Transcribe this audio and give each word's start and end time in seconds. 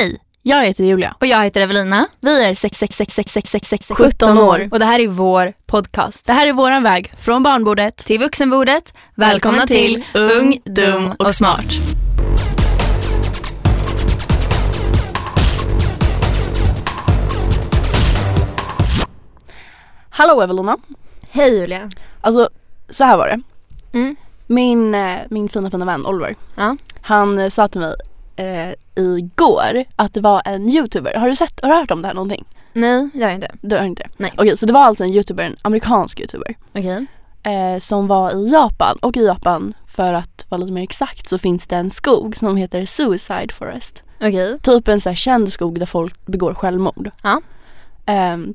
Hej, 0.00 0.18
jag 0.42 0.66
heter 0.66 0.84
Julia. 0.84 1.16
Och 1.20 1.26
jag 1.26 1.44
heter 1.44 1.60
Evelina. 1.60 2.06
Vi 2.20 2.44
är 2.44 2.54
6666666 2.54 3.94
17 3.94 4.38
år. 4.38 4.68
Och 4.70 4.78
det 4.78 4.84
här 4.84 5.00
är 5.00 5.08
vår 5.08 5.52
podcast. 5.66 6.26
Det 6.26 6.32
här 6.32 6.46
är 6.46 6.52
våran 6.52 6.82
väg 6.82 7.12
från 7.18 7.42
barnbordet 7.42 7.96
Till 7.96 8.20
vuxenbordet. 8.20 8.94
Välkomna 9.14 9.66
till 9.66 10.04
Ung, 10.14 10.60
Dum 10.64 11.12
och 11.18 11.34
Smart. 11.34 11.64
Hallå 20.10 20.42
Evelina. 20.42 20.76
Hej 21.30 21.58
Julia. 21.58 21.90
Alltså 22.20 22.48
så 22.90 23.04
här 23.04 23.16
var 23.16 23.26
det. 23.28 23.40
Mm. 23.98 24.16
Min, 24.46 24.94
eh, 24.94 25.18
min 25.30 25.48
fina 25.48 25.70
fina 25.70 25.84
vän 25.84 26.06
Oliver. 26.06 26.34
Ja. 26.54 26.76
Han 27.00 27.38
eh, 27.38 27.50
sa 27.50 27.68
till 27.68 27.80
mig 27.80 27.94
eh, 28.36 28.74
igår 29.00 29.84
att 29.96 30.14
det 30.14 30.20
var 30.20 30.42
en 30.44 30.68
youtuber. 30.68 31.14
Har 31.14 31.28
du 31.28 31.36
sett, 31.36 31.60
har 31.62 31.68
du 31.68 31.74
hört 31.76 31.90
om 31.90 32.02
det 32.02 32.08
här 32.08 32.14
någonting? 32.14 32.44
Nej, 32.72 33.08
jag 33.14 33.30
är 33.30 33.34
inte. 33.34 33.50
Du 33.62 33.76
har 33.76 33.84
inte? 33.84 34.08
Nej. 34.16 34.32
Okej 34.36 34.56
så 34.56 34.66
det 34.66 34.72
var 34.72 34.84
alltså 34.84 35.04
en 35.04 35.10
youtuber, 35.10 35.44
en 35.44 35.56
amerikansk 35.62 36.20
youtuber. 36.20 36.54
Okej. 36.74 37.06
eh, 37.42 37.78
som 37.78 38.06
var 38.06 38.30
i 38.36 38.46
Japan 38.52 38.96
och 39.02 39.16
i 39.16 39.26
Japan 39.26 39.74
för 39.86 40.12
att 40.12 40.46
vara 40.48 40.58
lite 40.60 40.72
mer 40.72 40.82
exakt 40.82 41.28
så 41.28 41.38
finns 41.38 41.66
det 41.66 41.76
en 41.76 41.90
skog 41.90 42.36
som 42.36 42.56
heter 42.56 42.86
Suicide 42.86 43.48
Forest. 43.54 44.02
Okej. 44.20 44.58
Typ 44.62 44.88
en 44.88 45.00
så 45.00 45.08
här 45.08 45.16
känd 45.16 45.52
skog 45.52 45.78
där 45.78 45.86
folk 45.86 46.26
begår 46.26 46.54
självmord. 46.54 47.10
Ja. 47.22 47.40
Ehm, 48.06 48.54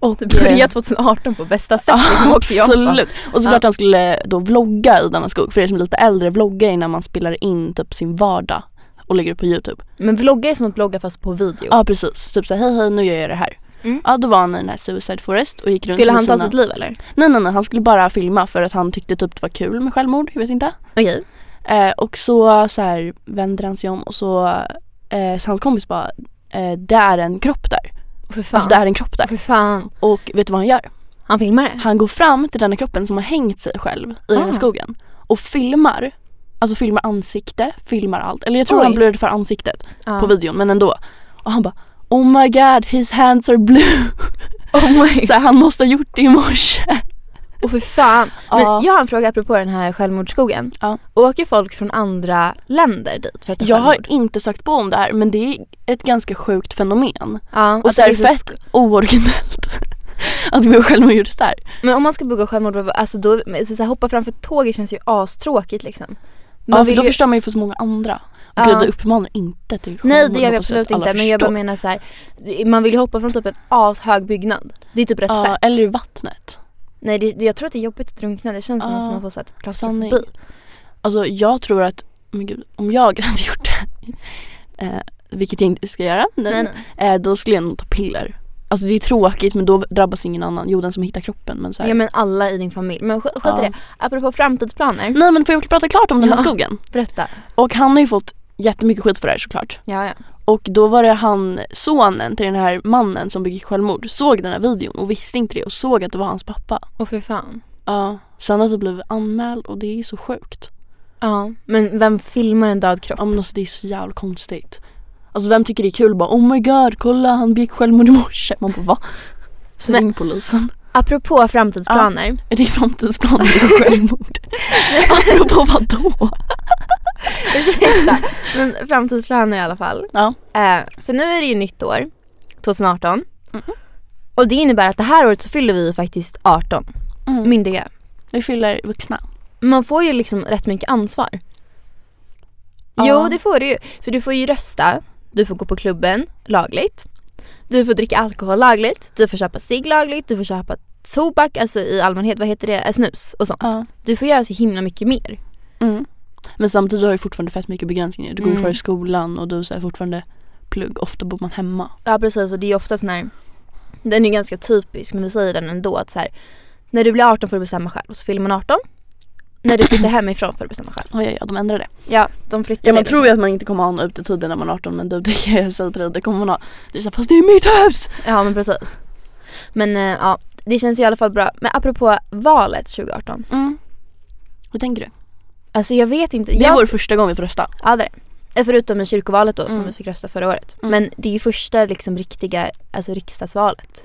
och 0.00 0.16
Det 0.18 0.26
började 0.26 0.68
2018 0.72 1.34
på 1.34 1.44
bästa 1.44 1.78
sätt. 1.78 1.94
liksom, 2.10 2.32
också 2.32 2.52
i 2.52 2.56
Japan. 2.56 2.88
Absolut. 2.88 3.08
Och 3.32 3.42
såklart 3.42 3.62
han 3.62 3.72
skulle 3.72 4.20
då 4.24 4.38
vlogga 4.38 5.00
i 5.00 5.08
denna 5.08 5.28
skog. 5.28 5.52
För 5.52 5.60
er 5.60 5.66
som 5.66 5.76
är 5.76 5.80
lite 5.80 5.96
äldre, 5.96 6.30
vlogga 6.30 6.70
är 6.72 6.76
när 6.76 6.88
man 6.88 7.02
spelar 7.02 7.44
in 7.44 7.74
typ 7.74 7.94
sin 7.94 8.16
vardag 8.16 8.62
och 9.08 9.16
lägger 9.16 9.32
upp 9.32 9.38
på 9.38 9.46
youtube. 9.46 9.82
Men 9.96 10.16
vlogga 10.16 10.50
är 10.50 10.54
som 10.54 10.66
att 10.66 10.74
blogga 10.74 11.00
fast 11.00 11.20
på 11.20 11.32
video. 11.32 11.68
Ja 11.70 11.84
precis, 11.84 12.32
typ 12.32 12.46
såhär 12.46 12.60
hej 12.60 12.76
hej 12.76 12.90
nu 12.90 13.04
gör 13.04 13.14
jag 13.14 13.30
det 13.30 13.34
här. 13.34 13.58
Mm. 13.82 14.02
Ja 14.04 14.16
då 14.16 14.28
var 14.28 14.38
han 14.38 14.54
i 14.54 14.58
den 14.58 14.68
här 14.68 14.76
Suicide 14.76 15.22
Forest 15.22 15.60
och 15.60 15.70
gick 15.70 15.86
runt 15.86 15.92
Skulle 15.92 16.12
han 16.12 16.26
ta 16.26 16.32
sina... 16.38 16.44
sitt 16.44 16.54
liv 16.54 16.70
eller? 16.74 16.96
Nej 17.14 17.28
nej 17.28 17.40
nej, 17.40 17.52
han 17.52 17.62
skulle 17.64 17.80
bara 17.82 18.10
filma 18.10 18.46
för 18.46 18.62
att 18.62 18.72
han 18.72 18.92
tyckte 18.92 19.16
typ 19.16 19.34
det 19.34 19.42
var 19.42 19.48
kul 19.48 19.80
med 19.80 19.94
självmord, 19.94 20.30
jag 20.34 20.40
vet 20.40 20.50
inte. 20.50 20.72
Okej. 20.92 21.24
Eh, 21.64 21.90
och 21.90 22.16
så, 22.18 22.68
så 22.68 22.82
här 22.82 23.12
vänder 23.24 23.64
han 23.64 23.76
sig 23.76 23.90
om 23.90 24.02
och 24.02 24.14
så, 24.14 24.46
eh, 25.08 25.38
så 25.38 25.50
hans 25.50 25.60
kompis 25.60 25.88
bara, 25.88 26.10
eh, 26.50 26.72
det 26.78 26.94
är 26.94 27.18
en 27.18 27.38
kropp 27.38 27.70
där. 27.70 27.90
För 28.34 28.42
fan. 28.42 28.56
Alltså 28.56 28.68
det 28.68 28.74
är 28.74 28.86
en 28.86 28.94
kropp 28.94 29.16
där. 29.18 29.26
För 29.26 29.36
fan. 29.36 29.90
Och 30.00 30.30
vet 30.34 30.46
du 30.46 30.50
vad 30.52 30.60
han 30.60 30.66
gör? 30.66 30.80
Han 31.22 31.38
filmar 31.38 31.62
det? 31.62 31.80
Han 31.82 31.98
går 31.98 32.06
fram 32.06 32.48
till 32.48 32.60
den 32.60 32.72
här 32.72 32.76
kroppen 32.76 33.06
som 33.06 33.16
har 33.16 33.24
hängt 33.24 33.60
sig 33.60 33.72
själv 33.78 34.10
i 34.10 34.14
den 34.34 34.42
här 34.42 34.48
Ah. 34.48 34.52
skogen 34.52 34.94
och 35.10 35.38
filmar. 35.38 36.10
Alltså 36.58 36.74
filmar 36.76 37.06
ansikte, 37.06 37.72
filmar 37.86 38.20
allt. 38.20 38.44
Eller 38.44 38.58
jag 38.58 38.66
tror 38.66 38.78
Oj. 38.78 38.84
han 38.84 38.94
blurrade 38.94 39.18
för 39.18 39.26
ansiktet 39.26 39.82
Ja. 40.06 40.20
på 40.20 40.26
videon 40.26 40.56
men 40.56 40.70
ändå. 40.70 40.94
Och 41.44 41.52
han 41.52 41.62
bara 41.62 41.74
Oh 42.08 42.26
my 42.26 42.48
god 42.48 42.86
his 42.86 43.10
hands 43.10 43.48
are 43.48 43.58
blue. 43.58 44.04
Oh 44.72 44.90
my 45.02 45.08
så 45.26 45.32
här, 45.32 45.40
han 45.40 45.56
måste 45.56 45.84
ha 45.84 45.88
gjort 45.88 46.08
det 46.16 46.22
i 46.22 46.28
morse. 46.28 46.80
Och 47.62 47.70
för 47.70 47.80
fan. 47.80 48.30
Men 48.50 48.60
Ja. 48.60 48.80
jag 48.84 48.92
har 48.92 49.00
en 49.00 49.06
fråga 49.06 49.28
apropå 49.28 49.56
den 49.56 49.68
här 49.68 49.92
självmordsskogen. 49.92 50.70
Ja. 50.80 50.98
Åker 51.14 51.44
folk 51.44 51.74
från 51.74 51.90
andra 51.90 52.54
länder 52.66 53.18
dit 53.18 53.44
för 53.44 53.52
att 53.52 53.58
ta 53.58 53.64
Jag 53.64 53.76
har 53.76 53.92
självmord? 53.92 54.06
inte 54.22 54.40
sagt 54.40 54.64
på 54.64 54.72
om 54.72 54.90
det 54.90 54.96
här 54.96 55.12
men 55.12 55.30
det 55.30 55.38
är 55.38 55.56
ett 55.86 56.02
ganska 56.02 56.34
sjukt 56.34 56.74
fenomen. 56.74 57.38
Ja, 57.52 57.80
Och 57.84 57.94
så 57.94 58.02
är 58.02 58.08
det 58.08 58.14
så 58.14 58.22
fett 58.22 58.52
ooriginellt 58.72 59.66
att 60.52 60.64
vi 60.66 60.82
själva 60.82 61.12
gjort 61.12 61.38
det 61.38 61.44
här. 61.44 61.54
Men 61.82 61.94
om 61.94 62.02
man 62.02 62.12
ska 62.12 62.24
begå 62.24 62.46
självmord, 62.46 62.76
alltså 62.94 63.18
då, 63.18 63.38
så 63.66 63.82
här, 63.82 63.86
hoppa 63.86 64.08
framför 64.08 64.32
tåget 64.32 64.76
känns 64.76 64.92
ju 64.92 64.98
astråkigt 65.04 65.84
liksom. 65.84 66.16
Ja 66.70 66.74
Man 66.76 66.84
för 66.84 66.90
vill 66.90 66.96
då 66.96 67.02
ju- 67.02 67.08
förstör 67.08 67.26
man 67.26 67.34
ju 67.36 67.40
för 67.40 67.50
så 67.50 67.58
många 67.58 67.74
andra. 67.78 68.20
Ja. 68.54 68.64
Gud 68.64 68.78
det 68.80 68.86
uppmanar 68.86 69.30
inte 69.32 69.78
till 69.78 69.98
Nej 70.02 70.28
det 70.28 70.40
gör 70.40 70.50
vi 70.50 70.56
absolut 70.56 70.90
inte 70.90 71.14
men 71.14 71.26
jag 71.28 71.40
bara 71.40 71.50
menar 71.50 71.76
så 71.76 71.88
här, 71.88 72.00
man 72.64 72.82
vill 72.82 72.92
ju 72.92 72.98
hoppa 72.98 73.20
från 73.20 73.32
typ 73.32 73.46
en 73.46 73.54
ashög 73.68 74.24
byggnad. 74.26 74.72
Det 74.92 75.02
är 75.02 75.06
typ 75.06 75.20
rätt 75.20 75.30
Ja, 75.34 75.44
fett. 75.44 75.58
eller 75.62 75.82
i 75.82 75.86
vattnet. 75.86 76.58
Nej 77.00 77.18
det, 77.18 77.44
jag 77.44 77.56
tror 77.56 77.66
att 77.66 77.72
det 77.72 77.78
är 77.78 77.82
jobbigt 77.82 78.08
att 78.08 78.16
drunkna, 78.16 78.52
det 78.52 78.60
känns 78.62 78.84
som 78.84 78.92
Ja. 78.92 78.98
att 79.00 79.06
man 79.12 79.20
får 79.20 79.30
så 79.30 79.40
här 79.40 79.72
Sanning. 79.72 80.10
klaustrofobi. 80.10 80.38
Alltså 81.00 81.26
jag 81.26 81.60
tror 81.62 81.82
att, 81.82 82.04
men 82.30 82.46
gud, 82.46 82.64
om 82.76 82.92
jag 82.92 83.20
hade 83.22 83.42
gjort 83.42 83.68
det, 83.68 84.84
eh, 84.84 85.00
vilket 85.30 85.60
jag 85.60 85.66
inte 85.68 85.88
ska 85.88 86.04
göra, 86.04 86.26
Nej, 86.34 86.52
nej, 86.64 86.68
nej. 86.96 87.08
Eh, 87.14 87.20
då 87.20 87.36
skulle 87.36 87.56
jag 87.56 87.64
nog 87.64 87.78
ta 87.78 87.84
piller. 87.84 88.36
Alltså 88.70 88.86
det 88.86 88.94
är 88.94 88.98
tråkigt 88.98 89.54
men 89.54 89.64
då 89.66 89.84
drabbas 89.90 90.24
ingen 90.26 90.42
annan, 90.42 90.68
jo 90.68 90.80
den 90.80 90.92
som 90.92 91.02
hittar 91.02 91.20
kroppen 91.20 91.56
men 91.58 91.74
så 91.74 91.82
här. 91.82 91.88
Ja 91.88 91.94
men 91.94 92.08
alla 92.12 92.50
i 92.50 92.58
din 92.58 92.70
familj. 92.70 93.02
Men 93.02 93.20
sk- 93.20 93.22
skit 93.40 93.44
i 93.44 93.48
Ja. 93.48 93.56
det. 93.62 93.72
Apropå 93.96 94.32
framtidsplaner, 94.32 95.10
Nej 95.10 95.30
men 95.32 95.44
får 95.44 95.52
jag 95.52 95.68
prata 95.68 95.88
klart 95.88 96.10
om 96.10 96.20
den 96.20 96.28
här 96.28 96.36
Ja. 96.36 96.42
skogen? 96.44 96.78
berätta. 96.92 97.26
Och 97.54 97.74
han 97.74 97.90
har 97.90 98.00
ju 98.00 98.06
fått 98.06 98.34
jättemycket 98.56 99.04
skit 99.04 99.18
för 99.18 99.26
det 99.26 99.32
här 99.32 99.38
såklart. 99.38 99.78
Ja 99.84 100.06
ja. 100.06 100.12
Och 100.44 100.60
då 100.64 100.86
var 100.88 101.02
det 101.02 101.12
han, 101.12 101.58
sonen 101.72 102.36
till 102.36 102.46
den 102.46 102.54
här 102.54 102.80
mannen 102.84 103.30
som 103.30 103.42
begick 103.42 103.64
självmord, 103.64 104.10
såg 104.10 104.42
den 104.42 104.52
här 104.52 104.58
videon 104.60 104.94
och 104.98 105.10
visste 105.10 105.38
inte 105.38 105.54
det 105.54 105.64
och 105.64 105.72
såg 105.72 106.04
att 106.04 106.12
det 106.12 106.18
var 106.18 106.26
hans 106.26 106.44
pappa. 106.44 106.78
Och 106.96 107.08
för 107.08 107.20
fan. 107.20 107.60
Ja, 107.84 108.18
sen 108.38 108.70
det 108.70 108.78
blivit 108.78 109.04
anmäld 109.08 109.66
och 109.66 109.78
det 109.78 109.98
är 109.98 110.02
så 110.02 110.16
sjukt. 110.16 110.70
Ja. 111.20 111.50
Men 111.64 111.98
vem 111.98 112.18
filmar 112.18 112.68
en 112.68 112.80
död 112.80 113.00
kropp? 113.02 113.18
Ja 113.18 113.24
men 113.24 113.38
alltså 113.38 113.54
det 113.54 113.60
är 113.60 113.66
så 113.66 113.86
jävla 113.86 114.12
konstigt. 114.14 114.80
Alltså 115.32 115.48
vem 115.50 115.64
tycker 115.64 115.82
det 115.82 115.88
är 115.88 115.90
kul 115.90 116.14
bara 116.14 116.28
oh 116.28 116.52
my 116.52 116.60
god 116.60 116.98
kolla 116.98 117.28
han 117.28 117.54
begick 117.54 117.70
självmord 117.70 118.08
i 118.08 118.10
morse. 118.10 118.54
Man 118.60 118.72
bara 118.76 118.82
va? 118.82 118.98
Så 119.76 119.92
ring 119.92 120.12
polisen. 120.12 120.68
Apropå 120.92 121.48
framtidsplaner. 121.48 122.36
Är 122.48 122.56
det 122.56 122.66
framtidsplaner 122.66 123.44
för 123.44 123.68
självmord? 123.84 124.38
Apropå 125.10 125.64
vadå? 125.72 126.30
Ursäkta. 127.56 128.18
Men 128.56 128.74
framtidsplaner 128.88 129.56
i 129.56 129.60
alla 129.60 129.76
fall. 129.76 130.06
Ja. 130.12 130.34
Eh, 130.52 130.80
för 131.04 131.12
nu 131.12 131.22
är 131.22 131.40
det 131.40 131.46
ju 131.46 131.54
nytt 131.54 131.82
år, 131.82 132.06
2018. 132.64 133.24
Mhm. 133.52 133.62
Och 134.34 134.48
det 134.48 134.54
innebär 134.54 134.88
att 134.88 134.96
det 134.96 135.02
här 135.02 135.26
året 135.26 135.42
så 135.42 135.48
fyller 135.48 135.74
vi 135.74 135.92
faktiskt 135.92 136.36
18, 136.42 136.84
Mm. 137.26 137.48
myndiga. 137.48 137.88
Vi 138.32 138.42
fyller 138.42 138.80
vuxna. 138.84 139.20
Man 139.60 139.84
får 139.84 140.04
ju 140.04 140.12
liksom 140.12 140.44
rätt 140.44 140.66
mycket 140.66 140.88
ansvar. 140.90 141.28
Ja. 142.94 143.04
Jo 143.06 143.28
det 143.28 143.38
får 143.38 143.60
du 143.60 143.66
ju. 143.66 143.76
För 144.00 144.10
du 144.10 144.20
får 144.20 144.34
ju 144.34 144.46
rösta, 144.46 145.00
du 145.38 145.44
får 145.46 145.54
gå 145.54 145.64
på 145.64 145.76
klubben 145.76 146.26
lagligt. 146.44 147.06
Du 147.68 147.84
får 147.86 147.94
dricka 147.94 148.16
alkohol 148.18 148.58
lagligt, 148.58 149.12
du 149.16 149.28
får 149.28 149.36
köpa 149.38 149.58
cigg 149.58 149.86
lagligt, 149.86 150.28
du 150.28 150.36
får 150.36 150.44
köpa 150.44 150.76
tobak, 151.14 151.56
alltså 151.56 151.80
i 151.80 152.00
allmänhet, 152.00 152.38
vad 152.38 152.48
heter 152.48 152.66
det, 152.66 152.78
Eh, 152.80 152.92
snus 152.92 153.34
och 153.38 153.46
sånt. 153.46 153.60
Ja. 153.62 153.86
Du 154.04 154.16
får 154.16 154.28
göra 154.28 154.44
så 154.44 154.54
himla 154.54 154.80
mycket 154.82 155.08
mer. 155.08 155.40
Mm. 155.78 156.04
Men 156.56 156.68
samtidigt 156.70 157.04
har 157.04 157.12
du 157.12 157.18
fortfarande 157.18 157.50
fett 157.52 157.68
mycket 157.68 157.88
begränsningar. 157.88 158.34
Du 158.34 158.42
går 158.42 158.48
ju 158.48 158.52
Mm. 158.52 158.62
kvar 158.62 158.70
i 158.70 158.74
skolan 158.74 159.38
och 159.38 159.48
du 159.48 159.58
är 159.58 159.80
fortfarande 159.80 160.22
plugg. 160.68 161.02
Ofta 161.02 161.24
bor 161.24 161.38
man 161.40 161.50
hemma. 161.50 161.90
Ja 162.04 162.18
precis 162.18 162.52
och 162.52 162.58
det 162.58 162.70
är 162.72 162.76
ofta 162.76 162.98
sån 162.98 163.08
här, 163.08 163.30
den 164.02 164.26
är 164.26 164.30
ganska 164.30 164.56
typisk 164.56 165.14
men 165.14 165.22
vi 165.22 165.30
säger 165.30 165.54
den 165.54 165.68
ändå 165.70 165.96
att 165.96 166.10
så 166.10 166.18
här, 166.18 166.28
när 166.90 167.04
du 167.04 167.12
blir 167.12 167.24
18 167.24 167.48
får 167.48 167.56
du 167.56 167.60
bestämma 167.60 167.90
själv 167.90 168.04
och 168.08 168.16
så 168.16 168.24
fyller 168.24 168.40
man 168.40 168.52
18. 168.52 168.78
När 169.62 169.78
du 169.78 169.86
flyttar 169.86 170.08
hemifrån 170.08 170.54
får 170.56 170.64
du 170.64 170.68
bestämma 170.68 170.92
själv. 170.92 171.08
Ja, 171.12 171.22
ja, 171.22 171.36
ja 171.40 171.46
de 171.46 171.56
ändrar 171.56 171.78
det. 171.78 171.86
Ja, 172.08 172.28
de 172.48 172.64
flyttar 172.64 172.88
Ja 172.88 172.94
man 172.94 173.02
det 173.02 173.08
tror 173.08 173.26
ju 173.26 173.32
att 173.32 173.38
man 173.38 173.48
inte 173.48 173.64
kommer 173.64 173.82
ha 173.84 173.90
en 173.90 174.00
utetider 174.00 174.48
när 174.48 174.56
man 174.56 174.68
är 174.68 174.72
18 174.72 174.96
men 174.96 175.08
du 175.08 175.20
det 175.20 175.32
kan 175.32 175.54
jag 175.54 175.72
säga 175.72 175.90
till 175.90 176.00
dig, 176.02 176.10
det 176.10 176.20
kommer 176.20 176.38
man 176.38 176.48
ha. 176.48 176.58
Så 176.92 176.98
här, 177.02 177.10
fast 177.10 177.28
det 177.28 177.34
är 177.34 177.54
mitt 177.54 177.66
hus! 177.88 178.08
Ja 178.26 178.44
men 178.44 178.54
precis. 178.54 178.98
Men 179.72 179.96
eh, 179.96 180.02
ja, 180.02 180.38
det 180.64 180.78
känns 180.78 180.98
ju 180.98 181.02
i 181.02 181.06
alla 181.06 181.16
fall 181.16 181.30
bra. 181.30 181.50
Men 181.60 181.70
apropå 181.74 182.18
valet 182.30 182.86
2018. 182.86 183.44
Mm. 183.50 183.78
Hur 184.72 184.80
tänker 184.80 185.04
du? 185.04 185.10
Alltså 185.72 185.94
jag 185.94 186.06
vet 186.06 186.34
inte. 186.34 186.50
Det 186.52 186.58
är 186.58 186.62
jag, 186.62 186.74
vår 186.74 186.86
första 186.86 187.16
gång 187.16 187.28
vi 187.28 187.34
får 187.34 187.42
rösta. 187.42 187.66
Ja 187.82 187.96
det 187.96 188.02
är 188.04 188.08
det. 188.54 188.60
Eh, 188.60 188.64
Förutom 188.64 188.98
med 188.98 189.08
kyrkovalet 189.08 189.56
då 189.56 189.64
som 189.66 189.72
Mm. 189.74 189.86
vi 189.86 189.92
fick 189.92 190.06
rösta 190.06 190.28
förra 190.28 190.48
året. 190.48 190.76
Mm. 190.82 190.90
Men 190.90 191.10
det 191.16 191.28
är 191.28 191.32
ju 191.32 191.38
första 191.38 191.84
liksom 191.84 192.16
riktiga, 192.16 192.70
alltså 192.90 193.14
riksdagsvalet. 193.14 194.04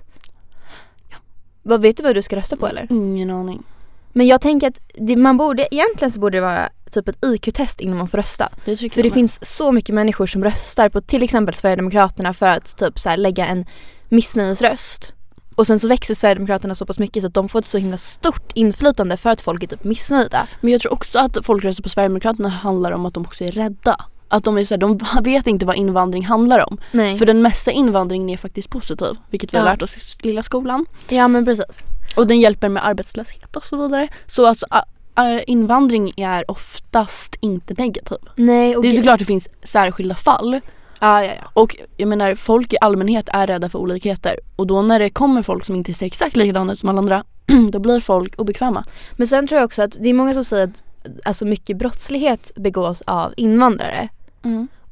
Vad 1.64 1.82
Vet 1.82 1.98
du 1.98 2.04
vad 2.04 2.16
du 2.16 2.22
ska 2.22 2.36
rösta 2.36 2.58
på 2.58 2.68
eller? 2.68 2.88
Ingen 2.90 3.30
aning. 3.30 3.64
Men 4.14 4.28
jag 4.28 4.42
tänker 4.42 4.68
att 4.68 4.80
det, 4.94 5.16
man 5.16 5.38
borde, 5.38 5.76
egentligen 5.76 6.12
så 6.12 6.20
borde 6.20 6.38
det 6.38 6.42
vara 6.42 6.70
typ 6.92 7.08
ett 7.08 7.26
IQ-test 7.26 7.80
innan 7.82 7.98
man 7.98 8.08
får 8.08 8.18
rösta. 8.18 8.50
Det 8.66 8.78
För 8.78 8.88
det 8.88 9.04
med. 9.04 9.14
finns 9.14 9.56
så 9.56 9.72
mycket 9.72 9.96
människor 9.96 10.26
som 10.26 10.44
röstar 10.44 10.90
på 10.90 11.02
till 11.02 11.24
exempel 11.24 11.54
Sverigedemokraterna 11.54 12.34
för 12.34 12.50
att 12.50 12.78
typ 12.78 13.00
så 13.00 13.10
här 13.10 13.18
lägga 13.18 13.46
en 13.46 13.66
missnöjesröst. 14.10 15.14
Och 15.56 15.68
sen 15.68 15.80
så 15.80 15.88
växer 15.88 16.16
Sverigedemokraterna 16.16 16.76
så 16.76 16.86
pass 16.86 17.00
mycket 17.00 17.24
så 17.24 17.28
att 17.28 17.34
de 17.34 17.50
får 17.50 17.60
ett 17.60 17.70
så 17.70 17.78
himla 17.78 17.98
stort 17.98 18.52
inflytande 18.54 19.18
för 19.18 19.30
att 19.30 19.42
folk 19.42 19.64
är 19.64 19.68
typ 19.68 19.84
missnöjda. 19.84 20.48
Men 20.62 20.72
jag 20.72 20.82
tror 20.82 20.94
också 20.94 21.20
att 21.20 21.38
folk 21.46 21.64
röstar 21.64 21.84
på 21.84 21.90
Sverigedemokraterna 21.90 22.50
handlar 22.50 22.92
om 22.92 23.06
att 23.06 23.14
de 23.14 23.24
också 23.24 23.44
är 23.44 23.52
rädda. 23.52 24.06
Att 24.34 24.44
de 24.44 24.58
är 24.58 24.64
så 24.64 24.74
här, 24.74 24.80
de 24.80 25.00
vet 25.24 25.48
inte 25.48 25.66
vad 25.66 25.76
invandring 25.76 26.26
handlar 26.26 26.70
om. 26.72 26.78
Nej. 26.92 27.18
För 27.18 27.26
den 27.26 27.42
mesta 27.42 27.72
invandringen 27.72 28.30
är 28.30 28.38
faktiskt 28.38 28.70
positiv. 28.70 29.16
Vilket 29.30 29.54
vi 29.54 29.58
har 29.58 29.66
Ja. 29.66 29.72
lärt 29.72 29.82
oss 29.82 30.18
i 30.24 30.28
lilla 30.28 30.44
skolan. 30.44 30.86
Ja 31.10 31.28
men 31.28 31.46
precis. 31.46 31.84
Och 32.16 32.28
den 32.28 32.40
hjälper 32.42 32.70
med 32.70 32.86
arbetslöshet 32.88 33.56
och 33.56 33.64
så 33.66 33.78
vidare. 33.84 34.08
Så 34.28 34.48
alltså 34.48 34.66
invandring 35.48 36.12
är 36.18 36.52
oftast 36.52 37.36
inte 37.40 37.74
negativ. 37.78 38.18
Nej 38.36 38.76
och 38.76 38.82
Det 38.82 38.88
är 38.88 38.92
såklart 38.92 39.20
det 39.20 39.26
finns 39.26 39.50
särskilda 39.64 40.16
fall. 40.16 40.60
Ja 41.00 41.24
ja 41.24 41.32
ja. 41.42 41.50
Och 41.54 41.76
jag 41.98 42.08
menar 42.08 42.36
folk 42.36 42.74
i 42.74 42.78
allmänhet 42.82 43.30
är 43.34 43.48
rädda 43.48 43.70
för 43.70 43.80
olikheter. 43.80 44.40
Och 44.56 44.68
då 44.68 44.82
när 44.82 45.00
det 45.00 45.10
kommer 45.10 45.42
folk 45.42 45.66
som 45.66 45.76
inte 45.76 45.94
ser 45.94 46.06
exakt 46.06 46.36
likadana 46.36 46.74
ut 46.74 46.80
som 46.80 46.90
alla 46.90 47.00
andra. 47.00 47.24
då 47.70 47.80
blir 47.80 48.00
folk 48.00 48.40
obekväma. 48.40 48.86
Men 49.12 49.28
sen 49.28 49.48
tror 49.48 49.60
jag 49.60 49.66
också 49.66 49.82
att 49.82 49.96
det 50.00 50.10
är 50.10 50.14
många 50.14 50.34
som 50.34 50.44
säger 50.44 50.64
att 50.64 50.84
alltså 51.26 51.46
mycket 51.46 51.78
brottslighet 51.78 52.52
begås 52.56 53.02
av 53.02 53.34
invandrare. 53.38 54.10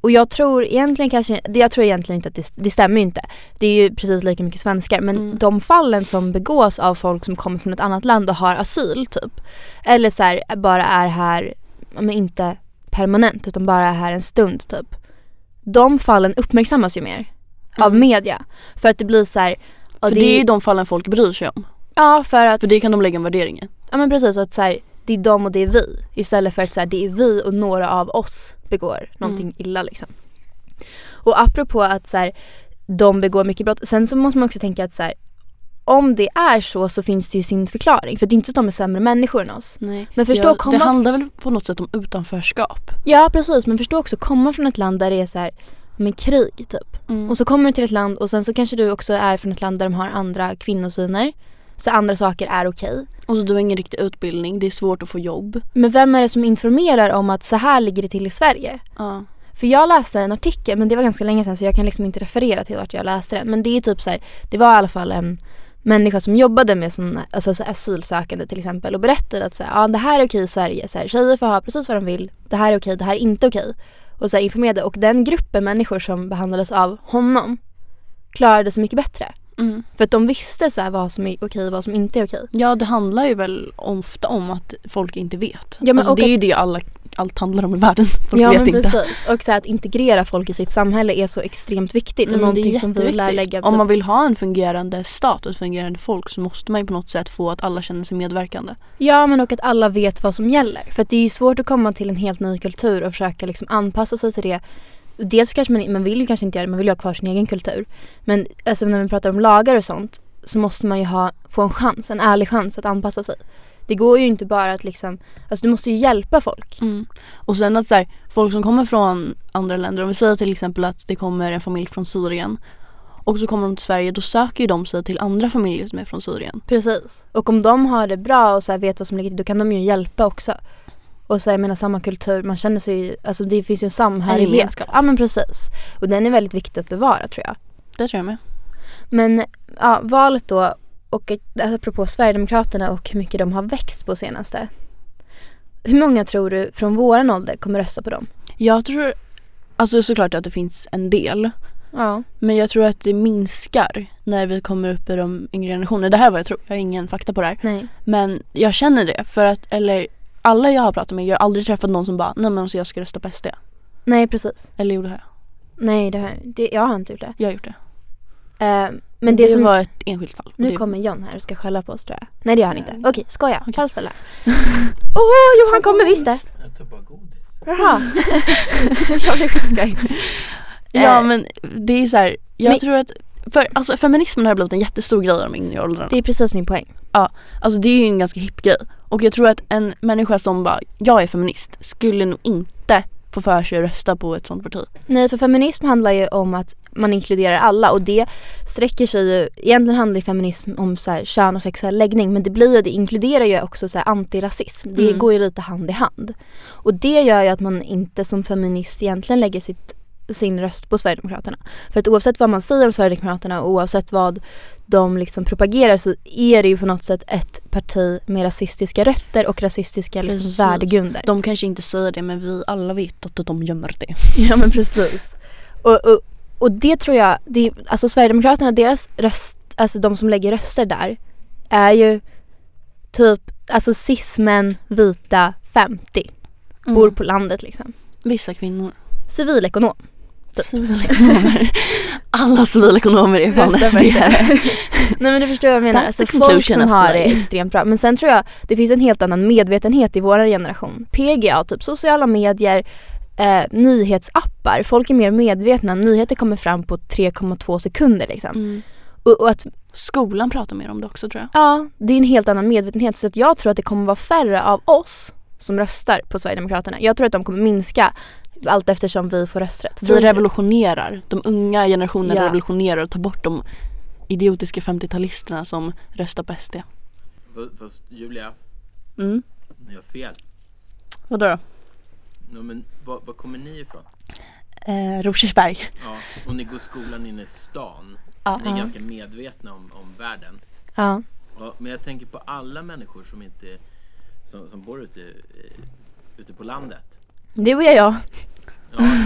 Och 0.01 0.11
jag 0.11 0.29
tror 0.29 0.63
egentligen 0.63 1.09
kanske, 1.09 1.41
jag 1.53 1.71
tror 1.71 1.85
egentligen 1.85 2.15
inte 2.17 2.29
att 2.29 2.35
det, 2.35 2.51
det 2.55 2.71
stämmer 2.71 3.01
inte. 3.01 3.21
Det 3.59 3.67
är 3.67 3.73
ju 3.73 3.95
precis 3.95 4.23
lika 4.23 4.43
mycket 4.43 4.61
svenskar 4.61 5.01
men 5.01 5.15
Mm. 5.17 5.37
de 5.37 5.61
fallen 5.61 6.05
som 6.05 6.31
begås 6.31 6.79
av 6.79 6.95
folk 6.95 7.25
som 7.25 7.35
kommer 7.35 7.57
från 7.59 7.73
ett 7.73 7.79
annat 7.79 8.05
land 8.05 8.29
och 8.29 8.35
har 8.35 8.55
asyl 8.55 9.05
typ. 9.05 9.41
Eller 9.85 10.09
så 10.09 10.23
här, 10.23 10.55
bara 10.57 10.85
är 10.85 11.07
här, 11.07 11.53
men 11.99 12.09
inte 12.09 12.57
permanent 12.91 13.47
utan 13.47 13.65
bara 13.65 13.87
är 13.87 13.93
här 13.93 14.11
en 14.11 14.21
stund 14.21 14.67
typ. 14.67 14.95
De 15.63 15.99
fallen 15.99 16.33
uppmärksammas 16.37 16.97
ju 16.97 17.01
mer 17.01 17.25
av 17.77 17.87
Mm. 17.87 17.99
media. 17.99 18.41
För 18.75 18.89
att 18.89 18.97
det 18.97 19.05
blir 19.05 19.25
så 19.25 19.39
här, 19.39 19.55
För 19.99 20.11
det 20.11 20.25
är 20.35 20.37
ju 20.37 20.43
de 20.43 20.61
fallen 20.61 20.85
folk 20.85 21.07
bryr 21.07 21.33
sig 21.33 21.49
om. 21.55 21.63
Ja 21.95 22.23
för 22.27 22.45
att, 22.45 22.61
För 22.61 22.67
det 22.67 22.79
kan 22.79 22.91
de 22.91 23.01
lägga 23.01 23.15
en 23.15 23.23
värdering 23.23 23.59
i. 23.59 23.67
ja 23.91 23.97
men 23.97 24.09
precis 24.09 24.37
att 24.37 24.53
så 24.53 24.61
här, 24.61 24.77
det 25.17 25.29
är 25.29 25.33
de 25.33 25.45
och 25.45 25.51
det 25.51 25.63
är 25.63 25.67
vi. 25.67 25.97
Istället 26.15 26.53
för 26.53 26.61
att 26.63 26.73
så 26.73 26.79
här, 26.79 26.87
det 26.87 27.05
är 27.05 27.09
vi 27.09 27.41
och 27.45 27.53
några 27.53 27.89
av 27.89 28.09
oss 28.09 28.53
begår 28.69 29.09
någonting 29.17 29.45
Mm. 29.45 29.55
illa 29.57 29.83
liksom. 29.83 30.07
Och 31.23 31.41
apropå 31.41 31.83
att 31.83 32.07
så 32.07 32.17
här, 32.17 32.31
de 32.85 33.21
begår 33.21 33.43
mycket 33.43 33.65
brott. 33.65 33.87
Sen 33.87 34.07
så 34.07 34.15
måste 34.15 34.37
man 34.37 34.45
också 34.45 34.59
tänka 34.59 34.83
att 34.83 34.93
så 34.93 35.03
här, 35.03 35.13
om 35.85 36.15
det 36.15 36.29
är 36.35 36.61
så 36.61 36.89
så 36.89 37.03
finns 37.03 37.29
det 37.29 37.37
ju 37.37 37.43
sin 37.43 37.67
förklaring. 37.67 38.17
För 38.17 38.25
det 38.25 38.33
är 38.33 38.35
inte 38.35 38.47
så 38.47 38.51
att 38.51 38.55
de 38.55 38.67
är 38.67 38.71
sämre 38.71 38.99
människor 38.99 39.41
än 39.41 39.51
oss. 39.51 39.77
Nej. 39.79 40.07
Men 40.15 40.25
förstå 40.25 40.47
ja, 40.47 40.55
komma... 40.55 40.77
Det 40.77 40.83
handlar 40.83 41.11
väl 41.11 41.29
på 41.37 41.49
något 41.49 41.65
sätt 41.65 41.79
om 41.79 41.89
utanförskap. 41.93 42.91
Ja 43.05 43.29
precis 43.33 43.67
men 43.67 43.77
förstå 43.77 43.97
också 43.97 44.17
komma 44.17 44.53
från 44.53 44.67
ett 44.67 44.77
land 44.77 44.99
där 44.99 45.09
det 45.09 45.21
är 45.21 45.25
så 45.25 45.39
här, 45.39 45.51
med 45.97 46.17
krig 46.17 46.55
typ. 46.57 47.09
Mm. 47.09 47.29
Och 47.29 47.37
så 47.37 47.45
kommer 47.45 47.65
du 47.65 47.71
till 47.71 47.83
ett 47.83 47.91
land 47.91 48.17
och 48.17 48.29
sen 48.29 48.43
så 48.43 48.53
kanske 48.53 48.75
du 48.75 48.91
också 48.91 49.13
är 49.13 49.37
från 49.37 49.51
ett 49.51 49.61
land 49.61 49.79
där 49.79 49.85
de 49.85 49.93
har 49.93 50.09
andra 50.09 50.55
kvinnosyner. 50.55 51.31
Så 51.81 51.89
andra 51.89 52.15
saker 52.15 52.47
är 52.47 52.67
okej. 52.67 53.05
Och 53.25 53.37
så 53.37 53.43
du 53.43 53.53
har 53.53 53.59
ingen 53.59 53.77
riktig 53.77 53.99
utbildning, 53.99 54.59
det 54.59 54.65
är 54.65 54.71
svårt 54.71 55.03
att 55.03 55.09
få 55.09 55.19
jobb. 55.19 55.61
Men 55.73 55.91
vem 55.91 56.15
är 56.15 56.21
det 56.21 56.29
som 56.29 56.43
informerar 56.43 57.09
om 57.09 57.29
att 57.29 57.43
så 57.43 57.55
här 57.55 57.81
ligger 57.81 58.01
det 58.01 58.07
till 58.07 58.27
i 58.27 58.29
Sverige? 58.29 58.79
Ja. 58.97 59.23
För 59.53 59.67
jag 59.67 59.89
läste 59.89 60.19
en 60.19 60.31
artikel, 60.31 60.77
men 60.77 60.87
det 60.87 60.95
var 60.95 61.03
ganska 61.03 61.23
länge 61.23 61.43
sedan 61.43 61.57
så 61.57 61.65
jag 61.65 61.75
kan 61.75 61.85
liksom 61.85 62.05
inte 62.05 62.19
referera 62.19 62.63
till 62.63 62.77
vart 62.77 62.93
jag 62.93 63.05
läste 63.05 63.35
den. 63.35 63.47
Men 63.47 63.63
det 63.63 63.77
är 63.77 63.81
typ 63.81 64.01
så 64.01 64.09
här, 64.09 64.21
det 64.51 64.57
var 64.57 64.73
i 64.73 64.77
alla 64.77 64.87
fall 64.87 65.11
en 65.11 65.37
människa 65.81 66.19
som 66.19 66.35
jobbade 66.35 66.75
med 66.75 66.93
sån, 66.93 67.19
alltså 67.31 67.53
så 67.53 67.63
asylsökande 67.63 68.47
till 68.47 68.57
exempel 68.57 68.95
och 68.95 69.01
berättade 69.01 69.45
att 69.45 69.55
så 69.55 69.63
här, 69.63 69.81
ja, 69.81 69.87
det 69.87 69.97
här 69.97 70.19
är 70.19 70.25
okej 70.25 70.43
i 70.43 70.47
Sverige, 70.47 70.87
så 70.87 70.99
här, 70.99 71.07
tjejer 71.07 71.37
får 71.37 71.45
ha 71.45 71.61
precis 71.61 71.87
vad 71.87 71.97
de 71.97 72.05
vill, 72.05 72.31
det 72.49 72.55
här 72.55 72.73
är 72.73 72.77
okej, 72.77 72.97
det 72.97 73.05
här 73.05 73.15
är 73.15 73.19
inte 73.19 73.47
okej. 73.47 73.73
Och 74.19 74.29
så 74.29 74.37
här, 74.37 74.43
informerade 74.43 74.83
och 74.83 74.95
den 74.97 75.23
gruppen 75.23 75.63
människor 75.63 75.99
som 75.99 76.29
behandlades 76.29 76.71
av 76.71 76.97
honom 77.03 77.57
klarade 78.31 78.71
sig 78.71 78.81
mycket 78.81 78.97
bättre. 78.97 79.33
Mm. 79.61 79.83
För 79.97 80.03
att 80.03 80.11
de 80.11 80.27
visste 80.27 80.69
så 80.69 80.89
vad 80.89 81.11
som 81.11 81.27
är 81.27 81.37
okej 81.41 81.65
och 81.65 81.71
vad 81.71 81.83
som 81.83 81.95
inte 81.95 82.19
är 82.19 82.25
okej. 82.25 82.47
ja, 82.51 82.75
det 82.75 82.85
handlar 82.85 83.25
ju 83.25 83.35
väl 83.35 83.71
ofta 83.75 84.27
om 84.27 84.51
att 84.51 84.73
folk 84.89 85.15
inte 85.15 85.37
vet. 85.37 85.77
Ja, 85.79 85.93
men 85.93 85.99
alltså, 85.99 86.15
det 86.15 86.23
är 86.23 86.27
ju 86.27 86.37
det 86.37 86.53
alla, 86.53 86.79
allt 87.15 87.39
handlar 87.39 87.65
om 87.65 87.75
i 87.75 87.77
världen. 87.77 88.05
Folk 88.29 88.41
ja 88.41 88.49
vet 88.49 88.59
men 88.59 88.75
inte. 88.75 88.91
precis. 88.91 89.25
Och 89.29 89.43
så 89.43 89.51
här, 89.51 89.57
att 89.57 89.65
integrera 89.65 90.25
folk 90.25 90.49
i 90.49 90.53
sitt 90.53 90.71
samhälle 90.71 91.13
är 91.13 91.27
så 91.27 91.41
extremt 91.41 91.95
viktigt 91.95 92.27
Nej, 92.27 92.35
och 92.35 92.41
någonting 92.41 92.79
som 92.79 92.93
vi 92.93 93.11
lär 93.11 93.31
lägga 93.31 93.61
Om 93.61 93.71
typ- 93.71 93.77
man 93.77 93.87
vill 93.87 94.01
ha 94.01 94.25
en 94.25 94.35
fungerande 94.35 95.03
stat 95.03 95.45
och 95.45 95.51
ett 95.51 95.57
fungerande 95.57 95.99
folk 95.99 96.29
så 96.29 96.41
måste 96.41 96.71
man 96.71 96.81
ju 96.81 96.87
på 96.87 96.93
något 96.93 97.09
sätt 97.09 97.29
få 97.29 97.51
att 97.51 97.63
alla 97.63 97.81
känner 97.81 98.03
sig 98.03 98.17
medverkande. 98.17 98.73
Ja 98.97 99.27
men 99.27 99.41
och 99.41 99.51
att 99.51 99.61
alla 99.61 99.89
vet 99.89 100.23
vad 100.23 100.35
som 100.35 100.49
gäller. 100.49 100.83
För 100.91 101.05
det 101.09 101.17
är 101.17 101.23
ju 101.23 101.29
svårt 101.29 101.59
att 101.59 101.65
komma 101.65 101.91
till 101.93 102.09
en 102.09 102.15
helt 102.15 102.39
ny 102.39 102.57
kultur 102.57 103.03
och 103.03 103.11
försöka 103.11 103.45
liksom 103.45 103.67
anpassa 103.69 104.17
sig 104.17 104.31
till 104.31 104.43
det. 104.43 104.59
Dels 105.21 105.53
kanske 105.53 105.73
man, 105.73 105.91
man 105.91 106.03
vill 106.03 106.21
ju 106.21 106.27
kanske 106.27 106.45
inte 106.45 106.57
göra 106.57 106.65
det, 106.65 106.71
man 106.71 106.77
vill 106.77 106.87
ju 106.87 106.91
ha 106.91 106.95
kvar 106.95 107.13
sin 107.13 107.27
egen 107.27 107.45
kultur. 107.45 107.85
Men 108.21 108.47
alltså 108.65 108.85
när 108.85 109.03
vi 109.03 109.09
pratar 109.09 109.29
om 109.29 109.39
lagar 109.39 109.75
och 109.75 109.85
sånt 109.85 110.21
så 110.43 110.59
måste 110.59 110.87
man 110.87 110.99
ju 110.99 111.05
ha, 111.05 111.31
få 111.49 111.61
en 111.61 111.69
chans, 111.69 112.11
en 112.11 112.19
ärlig 112.19 112.49
chans 112.49 112.77
att 112.77 112.85
anpassa 112.85 113.23
sig. 113.23 113.35
Det 113.87 113.95
går 113.95 114.19
ju 114.19 114.25
inte 114.25 114.45
bara 114.45 114.73
att 114.73 114.83
liksom, 114.83 115.17
alltså 115.49 115.65
du 115.65 115.69
måste 115.71 115.91
ju 115.91 115.97
hjälpa 115.97 116.41
folk. 116.41 116.81
Mm. 116.81 117.05
Och 117.35 117.57
sen 117.57 117.77
att 117.77 117.87
så 117.87 117.95
här, 117.95 118.07
folk 118.29 118.51
som 118.51 118.63
kommer 118.63 118.85
från 118.85 119.35
andra 119.51 119.77
länder, 119.77 120.03
om 120.03 120.09
vi 120.09 120.15
säger 120.15 120.35
till 120.35 120.51
exempel 120.51 120.83
att 120.83 121.07
det 121.07 121.15
kommer 121.15 121.51
en 121.51 121.61
familj 121.61 121.87
från 121.87 122.05
Syrien 122.05 122.57
och 123.23 123.39
så 123.39 123.47
kommer 123.47 123.67
de 123.67 123.75
till 123.75 123.85
Sverige, 123.85 124.11
då 124.11 124.21
söker 124.21 124.63
ju 124.63 124.67
de 124.67 124.85
sig 124.85 125.03
till 125.03 125.19
andra 125.19 125.49
familjer 125.49 125.87
som 125.87 125.99
är 125.99 126.05
från 126.05 126.21
Syrien. 126.21 126.61
Precis. 126.67 127.27
Och 127.31 127.49
om 127.49 127.61
de 127.61 127.85
har 127.85 128.07
det 128.07 128.17
bra 128.17 128.55
och 128.55 128.63
så 128.63 128.77
vet 128.77 128.99
vad 128.99 129.07
som 129.07 129.17
ligger 129.17 129.31
då 129.31 129.43
kan 129.43 129.57
de 129.57 129.71
ju 129.71 129.83
hjälpa 129.83 130.25
också. 130.25 130.53
Och 131.31 131.41
så 131.41 131.49
jag 131.49 131.59
menar 131.59 131.75
samma 131.75 131.99
kultur, 131.99 132.43
man 132.43 132.57
känner 132.57 132.79
sig 132.79 133.15
alltså 133.23 133.43
det 133.43 133.63
finns 133.63 133.83
ju 133.83 133.85
en 133.85 133.91
samhörighet. 133.91 134.49
gemenskap. 134.49 134.87
Ja 134.93 135.01
men 135.01 135.17
precis. 135.17 135.69
Och 135.99 136.09
den 136.09 136.25
är 136.25 136.31
väldigt 136.31 136.53
viktig 136.53 136.81
att 136.81 136.89
bevara 136.89 137.27
tror 137.27 137.45
jag. 137.47 137.55
Det 137.97 138.07
tror 138.07 138.17
jag 138.17 138.25
med. 138.25 138.37
Men 139.09 139.43
ja, 139.79 139.99
valet 140.03 140.47
då 140.47 140.75
och 141.09 141.31
alltså, 141.31 141.75
apropå 141.75 142.05
Sverigedemokraterna 142.05 142.91
och 142.91 143.09
hur 143.09 143.19
mycket 143.19 143.39
de 143.39 143.53
har 143.53 143.61
växt 143.61 144.05
på 144.05 144.15
senaste. 144.15 144.67
Hur 145.83 145.99
många 145.99 146.25
tror 146.25 146.49
du 146.49 146.71
från 146.73 146.95
våran 146.95 147.29
ålder 147.29 147.55
kommer 147.57 147.79
rösta 147.79 148.01
på 148.01 148.09
dem? 148.09 148.27
Jag 148.57 148.85
tror, 148.85 149.13
alltså 149.75 150.03
såklart 150.03 150.33
att 150.33 150.43
det 150.43 150.51
finns 150.51 150.87
en 150.91 151.09
del. 151.09 151.49
Ja. 151.91 152.23
Men 152.39 152.55
jag 152.55 152.69
tror 152.69 152.85
att 152.85 152.99
det 152.99 153.13
minskar 153.13 154.05
när 154.23 154.47
vi 154.47 154.61
kommer 154.61 154.93
upp 154.93 155.09
i 155.09 155.15
de 155.15 155.47
yngre 155.53 155.73
generationerna. 155.73 156.09
Det 156.09 156.17
här 156.17 156.27
är 156.27 156.31
vad 156.31 156.39
jag 156.39 156.47
tror, 156.47 156.59
jag 156.67 156.75
har 156.75 156.79
ingen 156.79 157.07
fakta 157.07 157.33
på 157.33 157.41
det 157.41 157.47
här. 157.47 157.57
Nej. 157.61 157.87
Men 158.03 158.43
jag 158.53 158.73
känner 158.73 159.05
det 159.05 159.23
för 159.23 159.45
att, 159.45 159.65
eller 159.69 160.07
alla 160.41 160.71
jag 160.71 160.81
har 160.81 160.91
pratat 160.93 161.11
med, 161.15 161.25
jag 161.25 161.37
har 161.39 161.45
aldrig 161.45 161.65
träffat 161.65 161.89
någon 161.89 162.05
som 162.05 162.17
bara 162.17 162.33
nej 162.35 162.49
men 162.49 162.57
alltså 162.57 162.77
jag 162.77 162.87
ska 162.87 163.01
rösta 163.01 163.19
på 163.19 163.31
SD. 163.31 163.47
Nej 164.05 164.27
precis. 164.27 164.71
Eller 164.77 164.95
gjorde 164.95 165.09
jag? 165.09 165.19
Nej 165.75 166.11
det 166.11 166.17
har, 166.17 166.31
det, 166.43 166.69
jag 166.71 166.81
har 166.81 166.95
inte 166.95 167.13
gjort 167.13 167.21
det. 167.21 167.33
Jag 167.37 167.47
har 167.47 167.53
gjort 167.53 167.63
det. 167.63 167.73
Eh, 168.65 168.89
men 169.19 169.35
det, 169.35 169.47
som, 169.47 169.63
var 169.63 169.77
ett 169.77 169.89
enskilt 170.05 170.33
fall. 170.37 170.53
nu 170.55 170.69
det, 170.69 170.75
kommer 170.75 170.97
John 170.97 171.23
här 171.23 171.35
och 171.35 171.41
ska 171.41 171.55
skälla 171.55 171.81
på 171.81 171.91
oss 171.91 172.05
tror 172.05 172.17
jag. 172.21 172.27
Nej 172.43 172.55
det 172.55 172.59
gör 172.59 172.67
han 172.67 172.77
inte. 172.77 173.01
Okej, 173.05 173.25
skoja. 173.27 173.57
Okej. 173.61 173.73
Fallställa. 173.73 174.11
Åh, 174.45 175.21
oh, 175.21 175.69
Johan 175.69 175.81
kommer 175.81 176.05
visst 176.05 176.25
det. 176.25 176.39
Jag 176.63 176.77
tog 176.77 176.87
bara 176.87 177.01
godis. 177.01 177.41
Jaha. 177.65 178.01
jag 179.25 179.37
blev 179.37 179.47
skitskoj. 179.47 179.97
Ja 180.91 181.17
Eh, 181.17 181.23
men 181.23 181.45
det 181.77 181.93
är 181.93 182.05
så 182.05 182.17
här, 182.17 182.37
jag 182.57 182.69
men- 182.69 182.79
tror 182.79 182.95
att, 182.95 183.11
för 183.53 183.67
alltså 183.73 183.97
feminismen 183.97 184.45
har 184.45 184.55
blivit 184.55 184.73
en 184.73 184.79
jättestor 184.79 185.21
grej 185.21 185.37
i 185.37 185.41
de 185.43 185.55
yngre 185.55 185.81
åldrarna. 185.83 186.07
Det 186.09 186.17
är 186.17 186.21
precis 186.21 186.53
min 186.53 186.65
poäng. 186.65 186.93
Alltså 187.11 187.79
det 187.79 187.89
är 187.89 187.99
ju 187.99 188.05
en 188.05 188.19
ganska 188.19 188.39
hipp 188.39 188.61
grej. 188.61 188.77
Och 189.11 189.23
jag 189.23 189.33
tror 189.33 189.47
att 189.47 189.61
en 189.69 189.93
människa 190.01 190.39
som 190.39 190.63
bara, 190.63 190.79
jag 190.97 191.21
är 191.23 191.27
feminist, 191.27 191.77
skulle 191.79 192.25
nog 192.25 192.39
inte 192.43 193.03
få 193.33 193.41
för 193.41 193.63
sig 193.63 193.77
att 193.77 193.83
rösta 193.83 194.15
på 194.15 194.35
ett 194.35 194.47
sånt 194.47 194.63
parti. 194.63 194.79
Nej 195.05 195.29
för 195.29 195.37
feminism 195.37 195.85
handlar 195.85 196.11
ju 196.11 196.27
om 196.27 196.53
att 196.53 196.75
man 196.91 197.13
inkluderar 197.13 197.57
alla 197.57 197.91
och 197.91 198.01
det 198.01 198.25
sträcker 198.67 199.07
sig 199.07 199.21
ju, 199.21 199.49
egentligen 199.57 199.95
handlar 199.99 200.15
ju 200.15 200.21
feminism 200.21 200.71
om 200.77 200.97
så 200.97 201.11
här, 201.11 201.25
kön 201.25 201.55
och 201.55 201.61
sexuell 201.61 201.97
läggning 201.97 202.33
men 202.33 202.43
det 202.43 202.49
blir 202.49 202.75
ju, 202.75 202.81
det 202.81 202.89
inkluderar 202.89 203.45
ju 203.45 203.61
också 203.61 203.87
så 203.89 203.97
här, 203.97 204.09
antirasism. 204.09 204.93
Det 204.95 205.03
Mm. 205.07 205.17
går 205.19 205.33
ju 205.33 205.39
lite 205.39 205.61
hand 205.61 205.89
i 205.89 205.93
hand. 205.93 206.33
Och 206.67 206.93
det 206.93 207.21
gör 207.21 207.43
ju 207.43 207.49
att 207.49 207.59
man 207.59 207.81
inte 207.81 208.25
som 208.25 208.43
feminist 208.43 209.03
egentligen 209.03 209.39
lägger 209.39 209.59
sitt, 209.59 209.95
sin 210.33 210.59
röst 210.59 210.89
på 210.89 210.97
Sverigedemokraterna. 210.97 211.57
För 211.89 211.99
att 211.99 212.07
oavsett 212.07 212.39
vad 212.39 212.49
man 212.49 212.61
säger 212.61 212.85
om 212.85 212.93
Sverigedemokraterna 212.93 213.61
och 213.61 213.69
oavsett 213.69 214.11
vad 214.11 214.39
de 214.85 215.17
liksom 215.17 215.45
propagerar 215.45 215.97
så 215.97 216.13
är 216.23 216.63
det 216.63 216.69
ju 216.69 216.77
på 216.77 216.85
något 216.85 217.03
sätt 217.03 217.23
ett 217.27 217.71
parti 217.71 218.19
med 218.25 218.43
rasistiska 218.43 219.03
rötter 219.03 219.47
och 219.47 219.61
rasistiska 219.61 220.21
liksom, 220.21 220.41
Precis. 220.41 220.59
värdegrunder. 220.59 221.21
De 221.25 221.41
kanske 221.41 221.67
inte 221.67 221.81
säger 221.81 222.11
det 222.11 222.21
men 222.21 222.39
vi 222.39 222.63
alla 222.67 222.93
vet 222.93 223.25
att 223.25 223.45
de 223.45 223.63
gömmer 223.63 223.95
det. 223.99 224.15
Ja 224.49 224.55
men 224.55 224.71
precis. 224.71 225.35
Och, 225.81 226.05
och, 226.05 226.19
och 226.57 226.71
det 226.71 226.97
tror 226.97 227.17
jag, 227.17 227.37
det, 227.45 227.71
alltså 227.87 228.09
Sverigedemokraterna, 228.09 228.71
deras 228.71 229.09
röst, 229.17 229.57
alltså 229.75 229.99
de 229.99 230.17
som 230.17 230.29
lägger 230.29 230.51
röster 230.51 230.85
där 230.85 231.17
är 231.69 231.91
ju 231.91 232.21
typ, 233.11 233.51
alltså 233.67 233.93
cis-män, 233.93 234.77
vita, 234.87 235.53
50. 235.73 236.29
Bor 236.85 237.11
på 237.11 237.23
landet 237.23 237.63
liksom. 237.63 237.93
Vissa 238.23 238.53
kvinnor. 238.53 238.91
Civilekonom. 239.29 239.95
Typ. 240.55 240.65
Civilekonomer. 240.65 241.71
Alla 242.31 242.65
civilekonomer 242.65 243.39
är 243.39 243.51
fan 243.51 243.73
SD. 243.73 243.97
Nej 245.19 245.31
men 245.31 245.41
du 245.41 245.47
förstår 245.47 245.67
vad 245.67 245.75
jag 245.75 245.83
menar. 245.83 246.05
Alltså 246.05 246.25
folk 246.25 246.63
som 246.63 246.89
har 246.89 247.13
det 247.13 247.23
extremt 247.23 247.71
bra. 247.71 247.85
Men 247.85 247.97
sen 247.97 248.17
tror 248.17 248.31
jag 248.31 248.43
det 248.61 248.75
finns 248.75 248.91
en 248.91 248.99
helt 248.99 249.21
annan 249.21 249.47
medvetenhet 249.47 250.15
i 250.15 250.19
vår 250.19 250.45
generation. 250.45 251.05
PGA, 251.11 251.63
typ 251.63 251.83
sociala 251.83 252.27
medier, 252.27 252.85
eh, 253.37 253.63
nyhetsappar. 253.71 254.83
Folk 254.83 255.09
är 255.09 255.13
mer 255.13 255.31
medvetna. 255.31 255.95
Nyheter 255.95 256.35
kommer 256.35 256.55
fram 256.55 256.83
på 256.83 256.97
3,2 256.97 257.79
sekunder 257.79 258.27
liksom. 258.27 258.51
Mm. 258.51 258.81
Och, 259.23 259.31
och 259.31 259.49
att 259.49 259.65
Skolan 259.93 260.49
pratar 260.49 260.75
mer 260.75 260.89
om 260.89 261.01
det 261.01 261.07
också 261.07 261.29
tror 261.29 261.41
jag. 261.41 261.61
Ja, 261.61 261.87
det 261.97 262.13
är 262.13 262.17
en 262.17 262.23
helt 262.23 262.47
annan 262.47 262.67
medvetenhet. 262.67 263.17
Så 263.17 263.27
att 263.27 263.35
jag 263.35 263.57
tror 263.57 263.71
att 263.71 263.77
det 263.77 263.83
kommer 263.83 264.05
vara 264.05 264.15
färre 264.15 264.63
av 264.63 264.81
oss 264.85 265.33
som 265.57 265.79
röstar 265.79 266.21
på 266.29 266.39
Sverigedemokraterna. 266.39 266.97
Jag 267.01 267.17
tror 267.17 267.25
att 267.25 267.31
de 267.31 267.43
kommer 267.43 267.61
minska 267.61 268.13
allt 268.67 268.89
eftersom 268.89 269.29
vi 269.29 269.47
får 269.47 269.59
rösträtt. 269.59 270.03
Vi 270.03 270.19
revolutionerar. 270.19 271.21
De 271.27 271.41
unga 271.45 271.85
generationerna 271.87 272.35
Ja. 272.35 272.45
revolutionerar 272.45 273.03
och 273.03 273.09
tar 273.11 273.19
bort 273.19 273.43
de 273.43 273.63
idiotiska 274.27 274.81
50-talisterna 274.81 275.63
som 275.63 275.91
röstar 276.13 276.43
på 276.43 276.53
SD. 276.53 276.75
Fast, 277.79 278.03
Julia, 278.09 278.53
Mm. 279.17 279.43
ni 279.87 279.95
har 279.95 280.01
fel. 280.01 280.33
Vadå 281.27 281.45
då? 281.45 281.57
No, 282.51 282.63
men 282.63 282.83
var, 283.05 283.21
var 283.25 283.33
kommer 283.33 283.57
ni 283.57 283.79
ifrån? 283.79 284.01
Eh, 284.87 285.21
Rosersberg. 285.23 285.77
Ja, 286.03 286.17
och 286.47 286.55
ni 286.55 286.63
går 286.63 286.79
skolan 286.79 287.25
inne 287.25 287.41
i 287.41 287.45
stan. 287.45 288.17
Ja. 288.43 288.57
Ni 288.63 288.69
är 288.69 288.75
Ja. 288.75 288.77
ganska 288.77 288.99
medvetna 288.99 289.73
om, 289.73 289.89
om 289.93 290.13
världen. 290.17 290.59
Ja. 290.95 291.21
Ja, 291.59 291.73
men 291.77 291.91
jag 291.91 292.03
tänker 292.03 292.25
på 292.25 292.37
alla 292.37 292.81
människor 292.81 293.23
som 293.29 293.41
inte 293.41 293.77
som, 294.45 294.69
som 294.69 294.81
bor 294.81 295.01
ute, 295.03 295.21
eh, 295.21 295.81
ute 296.37 296.53
på 296.53 296.63
landet. 296.63 297.05
Det 297.53 297.75
var 297.75 297.83
jag. 297.83 297.93
Ja, 297.95 298.15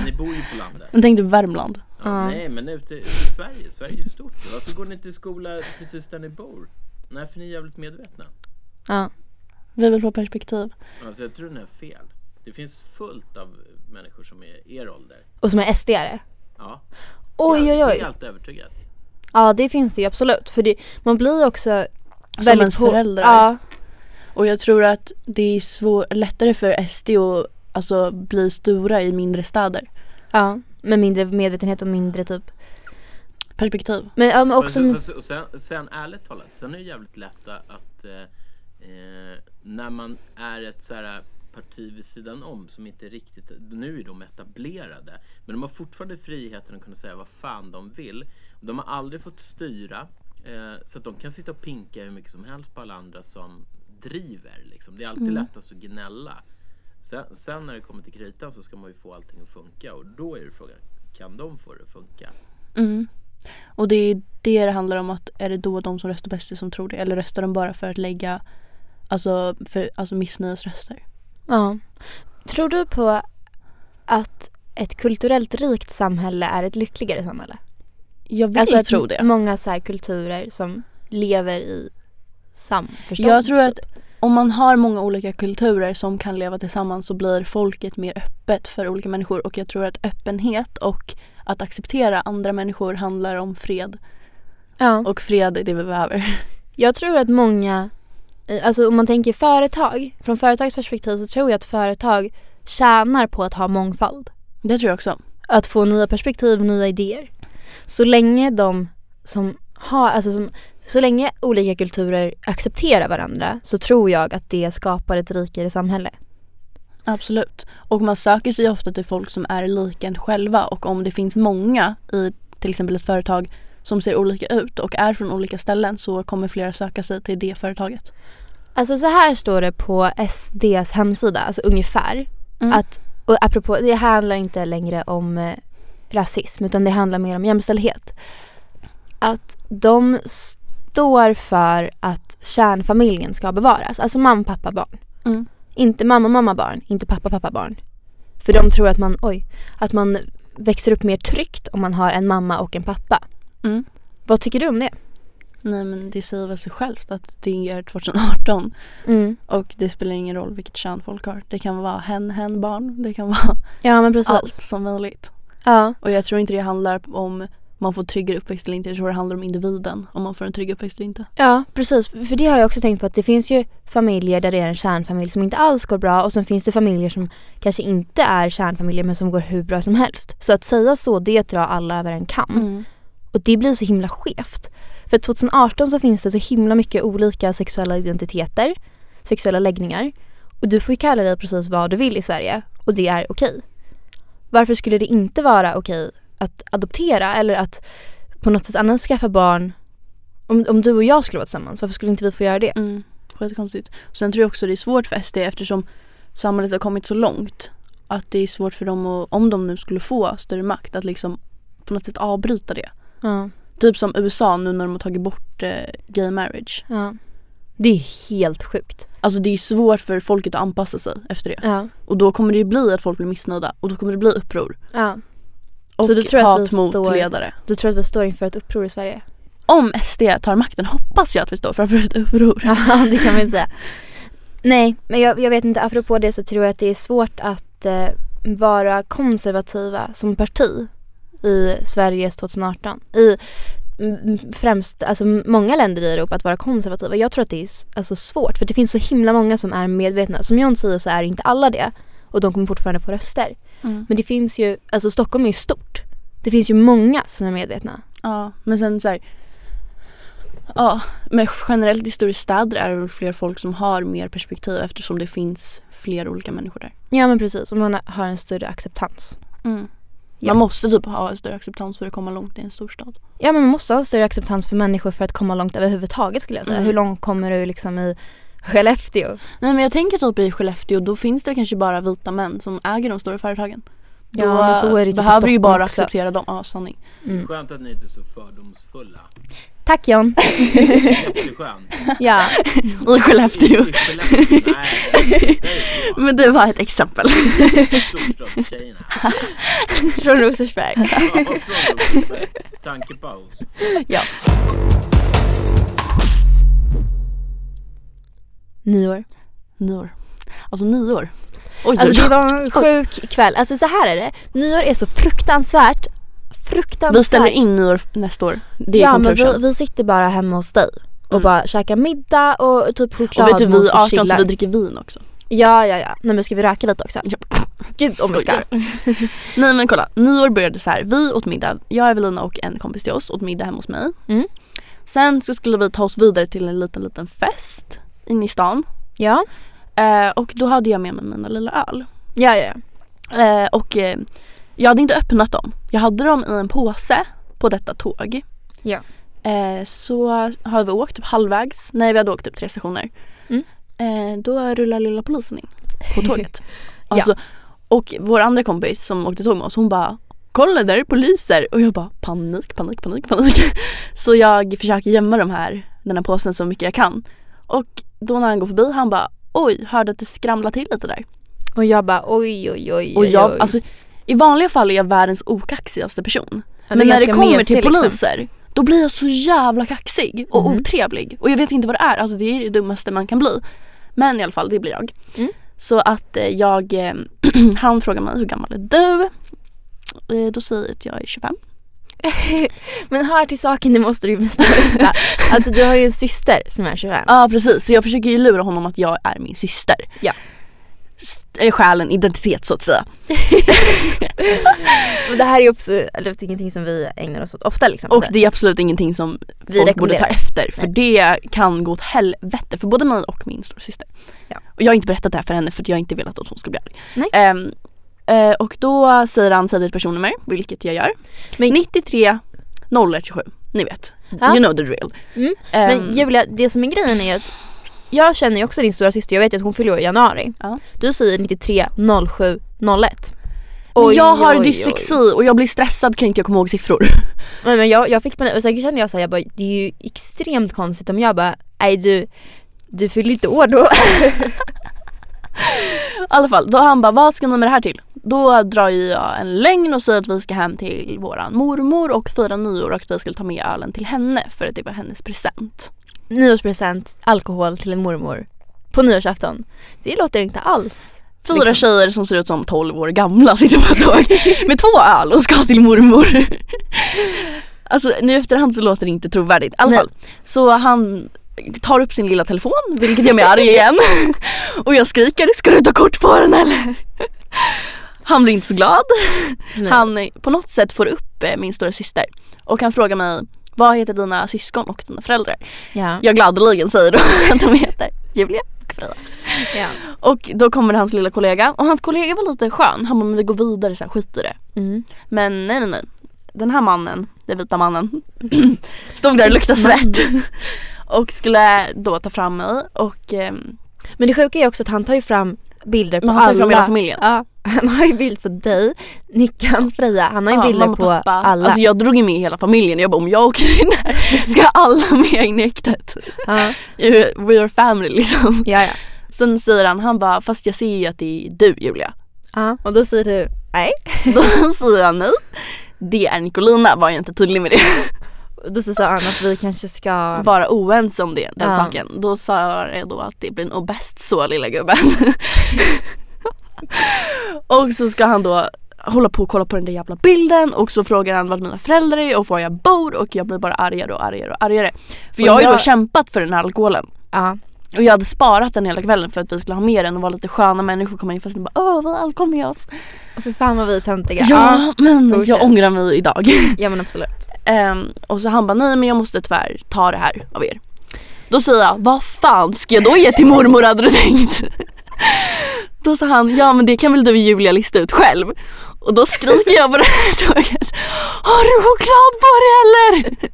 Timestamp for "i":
2.95-3.03, 5.09-5.13, 29.01-29.11, 81.59-81.89, 122.13-122.31, 192.17-192.21, 228.85-228.89, 241.43-241.75, 243.13-243.37, 246.01-246.13, 262.07-262.11, 272.57-272.61, 277.99-278.15, 280.39-280.51, 293.17-293.19, 293.87-293.93, 338.45-338.47, 346.47-346.51, 374.25-374.33, 384.39-384.43, 429.99-430.03, 446.21-446.25, 469.73-469.75, 494.37-494.41, 515.59-515.63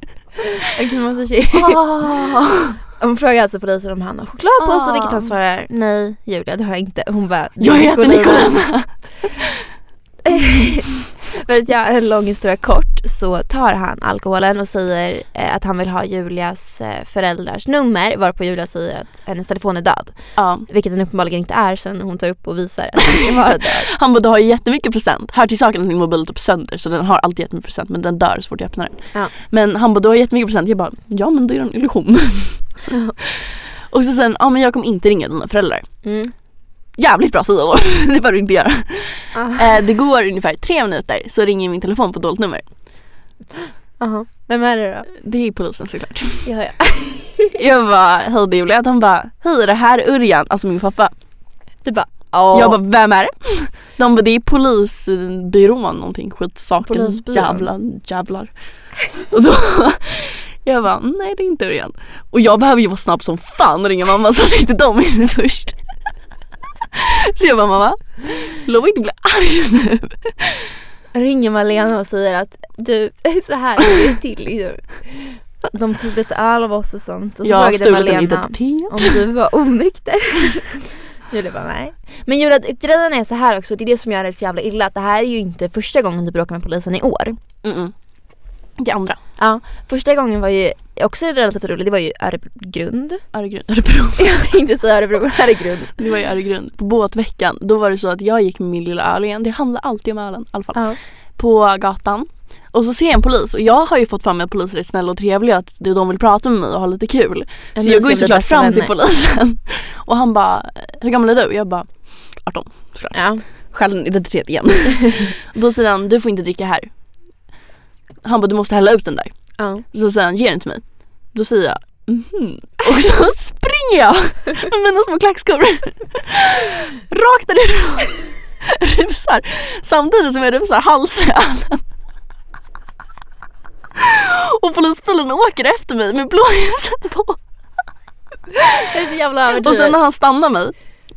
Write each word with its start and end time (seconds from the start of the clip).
Okej 0.86 0.98
man 0.98 1.14
måste 1.14 1.34
se. 1.34 1.46
Ah. 1.76 2.72
Hon 3.06 3.16
frågar 3.16 3.42
alltså 3.42 3.60
polisen 3.60 3.92
om 3.92 4.00
han 4.02 4.18
har 4.18 4.26
choklad 4.26 4.52
på 4.66 4.80
sig 4.80 4.90
Ah. 4.90 4.92
vilket 4.92 5.12
han 5.12 5.22
svarar 5.22 5.66
nej 5.68 6.16
Julia 6.24 6.56
det 6.56 6.64
har 6.64 6.70
jag 6.70 6.80
inte. 6.80 7.04
Hon 7.06 7.28
bara 7.28 7.48
Jag 7.54 7.76
heter 7.76 8.04
Nicolina. 8.08 8.82
För 11.46 11.58
att 11.58 11.68
göra 11.68 11.86
en 11.86 12.08
lång 12.08 12.26
historia 12.26 12.56
kort 12.56 13.00
så 13.04 13.42
tar 13.42 13.72
han 13.72 13.98
alkoholen 14.02 14.60
och 14.60 14.68
säger 14.68 15.22
eh, 15.32 15.56
att 15.56 15.64
han 15.64 15.78
vill 15.78 15.88
ha 15.88 16.04
Julias 16.04 16.80
eh, 16.80 17.04
föräldrars 17.04 17.66
nummer 17.66 18.16
varpå 18.16 18.44
Julia 18.44 18.66
säger 18.66 19.00
att 19.00 19.22
hennes 19.24 19.46
telefon 19.46 19.76
är 19.76 19.80
död. 19.80 20.10
Ja. 20.34 20.60
Vilket 20.72 20.92
den 20.92 21.00
uppenbarligen 21.00 21.38
inte 21.38 21.54
är 21.54 21.76
sen 21.76 22.00
hon 22.00 22.18
tar 22.18 22.28
upp 22.28 22.48
och 22.48 22.58
visar 22.58 22.90
att 22.92 23.00
den 23.26 23.36
vara 23.42 23.48
död. 23.48 23.62
Han 23.98 24.12
bara 24.12 24.20
du 24.20 24.28
har 24.28 24.38
ju 24.38 24.44
jättemycket 24.44 24.92
present. 24.92 25.30
Hör 25.30 25.46
till 25.46 25.58
saken 25.58 25.80
att 25.80 25.86
min 25.86 25.98
mobil 25.98 26.20
är 26.20 26.24
typ 26.24 26.38
sönder 26.38 26.76
så 26.76 26.88
den 26.88 27.04
har 27.04 27.18
alltid 27.18 27.40
jättemycket 27.40 27.66
present 27.66 27.88
men 27.88 28.02
den 28.02 28.18
dör 28.18 28.38
så 28.40 28.48
fort 28.48 28.60
jag 28.60 28.66
öppnar 28.66 28.88
den. 28.88 29.22
Ja. 29.22 29.28
Men 29.50 29.76
han 29.76 29.94
bara 29.94 30.00
du 30.00 30.08
har 30.08 30.14
jättemycket 30.14 30.48
present. 30.48 30.68
Jag 30.68 30.78
bara 30.78 30.92
ja 31.06 31.30
men 31.30 31.46
det 31.46 31.56
är 31.56 31.60
en 31.60 31.76
illusion. 31.76 32.16
och 33.90 34.04
så 34.04 34.12
sen, 34.12 34.36
ja 34.38 34.50
men 34.50 34.62
jag 34.62 34.72
kommer 34.72 34.86
inte 34.86 35.08
ringa 35.08 35.28
dina 35.28 35.48
föräldrar. 35.48 35.82
Mm. 36.04 36.32
Jävligt 36.96 37.32
bra 37.32 37.44
sida 37.44 37.58
då, 37.62 37.76
det 38.06 38.06
behöver 38.06 38.32
du 38.32 38.38
inte 38.38 38.54
göra. 38.54 38.72
Ah. 39.36 39.76
Eh, 39.76 39.84
det 39.84 39.94
går 39.94 40.26
ungefär 40.26 40.54
tre 40.54 40.82
minuter 40.82 41.22
så 41.28 41.44
ringer 41.44 41.68
min 41.68 41.80
telefon 41.80 42.12
på 42.12 42.18
dolt 42.18 42.38
nummer. 42.38 42.60
Aha. 43.98 44.26
Vem 44.46 44.62
är 44.62 44.76
det 44.76 44.94
då? 44.94 45.04
Det 45.24 45.46
är 45.46 45.52
polisen 45.52 45.86
såklart. 45.86 46.22
Ja, 46.46 46.64
ja. 46.64 46.70
Jag 47.60 47.86
bara 47.86 48.16
hej 48.16 48.46
det 48.48 48.56
är 48.56 48.58
Julia. 48.58 48.82
Han 48.84 49.00
bara 49.00 49.30
hej 49.44 49.66
det 49.66 49.74
här 49.74 49.98
är 49.98 50.14
Örjan, 50.14 50.46
alltså 50.50 50.68
min 50.68 50.80
pappa. 50.80 51.10
Du 51.82 51.92
bara 51.92 52.06
åh. 52.32 52.56
Jag 52.60 52.70
bara 52.70 52.82
vem 52.82 53.12
är 53.12 53.22
det? 53.22 53.30
De 53.96 54.14
bara 54.14 54.22
det 54.22 54.30
är 54.30 54.40
polisbyrån 54.40 55.96
någonting 55.96 56.30
skitsaken. 56.30 56.96
Polisbyrån. 56.96 57.36
Jävla 57.36 57.78
jävlar. 58.04 58.50
Och 59.30 59.42
då 59.42 59.52
jag 60.64 60.82
bara 60.82 61.00
nej 61.00 61.34
det 61.36 61.42
är 61.42 61.46
inte 61.46 61.66
Örjan. 61.66 61.92
Och 62.30 62.40
jag 62.40 62.60
behöver 62.60 62.82
ju 62.82 62.86
vara 62.86 62.96
snabb 62.96 63.22
som 63.22 63.38
fan 63.38 63.80
och 63.80 63.88
ringa 63.88 64.06
mamma 64.06 64.32
så 64.32 64.42
att 64.42 64.60
inte 64.60 64.74
de 64.74 64.98
är 64.98 65.26
först. 65.26 65.74
Så 67.34 67.46
jag 67.46 67.56
bara 67.56 67.66
mamma, 67.66 67.96
lova 68.66 68.88
inte 68.88 69.00
bli 69.00 69.10
arg 69.38 69.62
nu. 69.72 69.98
ringer 71.12 71.50
Malena 71.50 72.00
och 72.00 72.06
säger 72.06 72.34
att 72.34 72.56
du, 72.76 73.10
så 73.46 73.54
här 73.54 73.76
går 73.76 74.08
det 74.08 74.20
till 74.20 74.44
liksom. 74.44 74.84
De 75.72 75.94
tog 75.94 76.16
lite 76.16 76.34
öl 76.34 76.64
av 76.64 76.72
oss 76.72 76.94
och 76.94 77.00
sånt 77.00 77.40
och 77.40 77.46
så 77.46 77.52
Jag 77.52 77.76
frågade 77.76 77.90
Malena 77.90 78.48
om 78.90 78.98
du 79.14 79.26
var 79.26 79.54
onykter. 79.54 80.14
Julia 81.32 81.52
bara 81.52 81.64
nej. 81.64 81.94
Men 82.26 82.38
Julia, 82.38 82.58
grejen 82.58 83.12
är 83.12 83.24
så 83.24 83.34
här 83.34 83.58
också, 83.58 83.76
det 83.76 83.84
är 83.84 83.86
det 83.86 83.96
som 83.96 84.12
gör 84.12 84.24
det 84.24 84.32
så 84.32 84.44
jävla 84.44 84.60
illa 84.60 84.86
att 84.86 84.94
det 84.94 85.00
här 85.00 85.22
är 85.22 85.26
ju 85.26 85.38
inte 85.38 85.68
första 85.68 86.02
gången 86.02 86.24
du 86.24 86.30
bråkar 86.30 86.54
med 86.54 86.62
polisen 86.62 86.94
i 86.94 87.02
år. 87.02 87.36
Mm-mm. 87.62 87.92
Det 88.76 88.92
andra. 88.92 89.18
Ja, 89.38 89.60
första 89.88 90.14
gången 90.14 90.40
var 90.40 90.48
ju 90.48 90.72
också 91.00 91.26
relativt 91.26 91.64
roligt, 91.64 91.84
det 91.84 91.90
var 91.90 91.98
ju 91.98 92.12
Öregrund. 92.20 93.12
Öregrund. 93.32 93.64
Örebro. 93.68 94.04
Jag 94.26 94.40
tänkte 94.40 94.78
säga 94.78 94.96
Örebro, 94.98 95.16
Öregrund. 95.42 95.80
Det 95.96 96.10
var 96.10 96.18
i 96.18 96.24
Öregrund. 96.24 96.76
På 96.76 96.84
båtveckan, 96.84 97.58
då 97.60 97.78
var 97.78 97.90
det 97.90 97.98
så 97.98 98.08
att 98.08 98.20
jag 98.20 98.42
gick 98.42 98.58
med 98.58 98.68
min 98.68 98.84
lilla 98.84 99.16
öl 99.16 99.24
igen. 99.24 99.42
Det 99.42 99.50
handlar 99.50 99.80
alltid 99.80 100.12
om 100.12 100.18
ölen 100.18 100.42
i 100.42 100.46
alla 100.50 100.64
fall. 100.64 100.74
Ja. 100.76 100.94
På 101.36 101.76
gatan. 101.80 102.26
Och 102.70 102.84
så 102.84 102.92
ser 102.92 103.06
jag 103.06 103.14
en 103.14 103.22
polis 103.22 103.54
och 103.54 103.60
jag 103.60 103.86
har 103.86 103.98
ju 103.98 104.06
fått 104.06 104.22
för 104.22 104.32
mig 104.32 104.44
att 104.44 104.50
poliser 104.50 104.78
är 104.78 104.82
snälla 104.82 105.12
och 105.12 105.18
trevliga 105.18 105.56
att 105.56 105.74
de 105.78 106.08
vill 106.08 106.18
prata 106.18 106.50
med 106.50 106.60
mig 106.60 106.70
och 106.70 106.80
ha 106.80 106.86
lite 106.86 107.06
kul. 107.06 107.44
Så 107.76 107.90
jag 107.90 108.02
går 108.02 108.10
ju 108.10 108.16
såklart 108.16 108.44
fram 108.44 108.72
till 108.72 108.82
polisen 108.82 109.58
och 109.94 110.16
han 110.16 110.32
bara, 110.32 110.70
hur 111.00 111.10
gammal 111.10 111.30
är 111.30 111.34
du? 111.34 111.54
Jag 111.54 111.66
bara 111.66 111.86
18 112.44 112.70
såklart. 112.92 113.12
Ja. 113.16 113.38
Stjäl 113.70 113.92
en 113.92 114.06
identitet 114.06 114.48
igen. 114.48 114.68
Då 115.54 115.72
säger 115.72 115.90
han, 115.90 116.08
du 116.08 116.20
får 116.20 116.30
inte 116.30 116.42
dricka 116.42 116.66
här. 116.66 116.92
Han 118.22 118.40
bara, 118.40 118.46
du 118.46 118.54
måste 118.54 118.74
hälla 118.74 118.92
ut 118.92 119.04
den 119.04 119.16
där. 119.16 119.32
Ja. 119.62 119.82
Så 120.00 120.10
säger 120.10 120.24
han, 120.26 120.36
ge 120.36 120.50
den 120.50 120.60
till 120.60 120.68
mig. 120.68 120.80
Då 121.32 121.44
säger 121.44 121.64
jag, 121.64 121.78
mhm. 122.06 122.58
Och 122.88 123.00
så 123.00 123.24
springer 123.36 123.98
jag 123.98 124.16
med 124.44 124.80
mina 124.84 125.02
små 125.06 125.18
klackskor. 125.18 125.58
Rakt 127.10 127.46
därifrån. 127.46 127.98
Rusar. 129.08 129.40
Samtidigt 129.82 130.32
som 130.34 130.42
jag 130.42 130.54
rusar 130.54 130.80
halsar 130.80 131.24
jag 131.28 131.42
ölen. 131.44 131.78
Och 134.62 134.74
polisbilen 134.74 135.32
åker 135.32 135.64
efter 135.64 135.94
mig 135.94 136.14
med 136.14 136.28
blåljuset 136.28 137.10
på. 137.10 137.24
Det 138.92 138.98
är 138.98 139.06
så 139.06 139.14
jävla 139.14 139.44
Och 139.46 139.50
överdrivet. 139.50 139.80
sen 139.82 139.92
när 139.92 139.98
han 139.98 140.12
stannar 140.12 140.50
mig, 140.50 140.70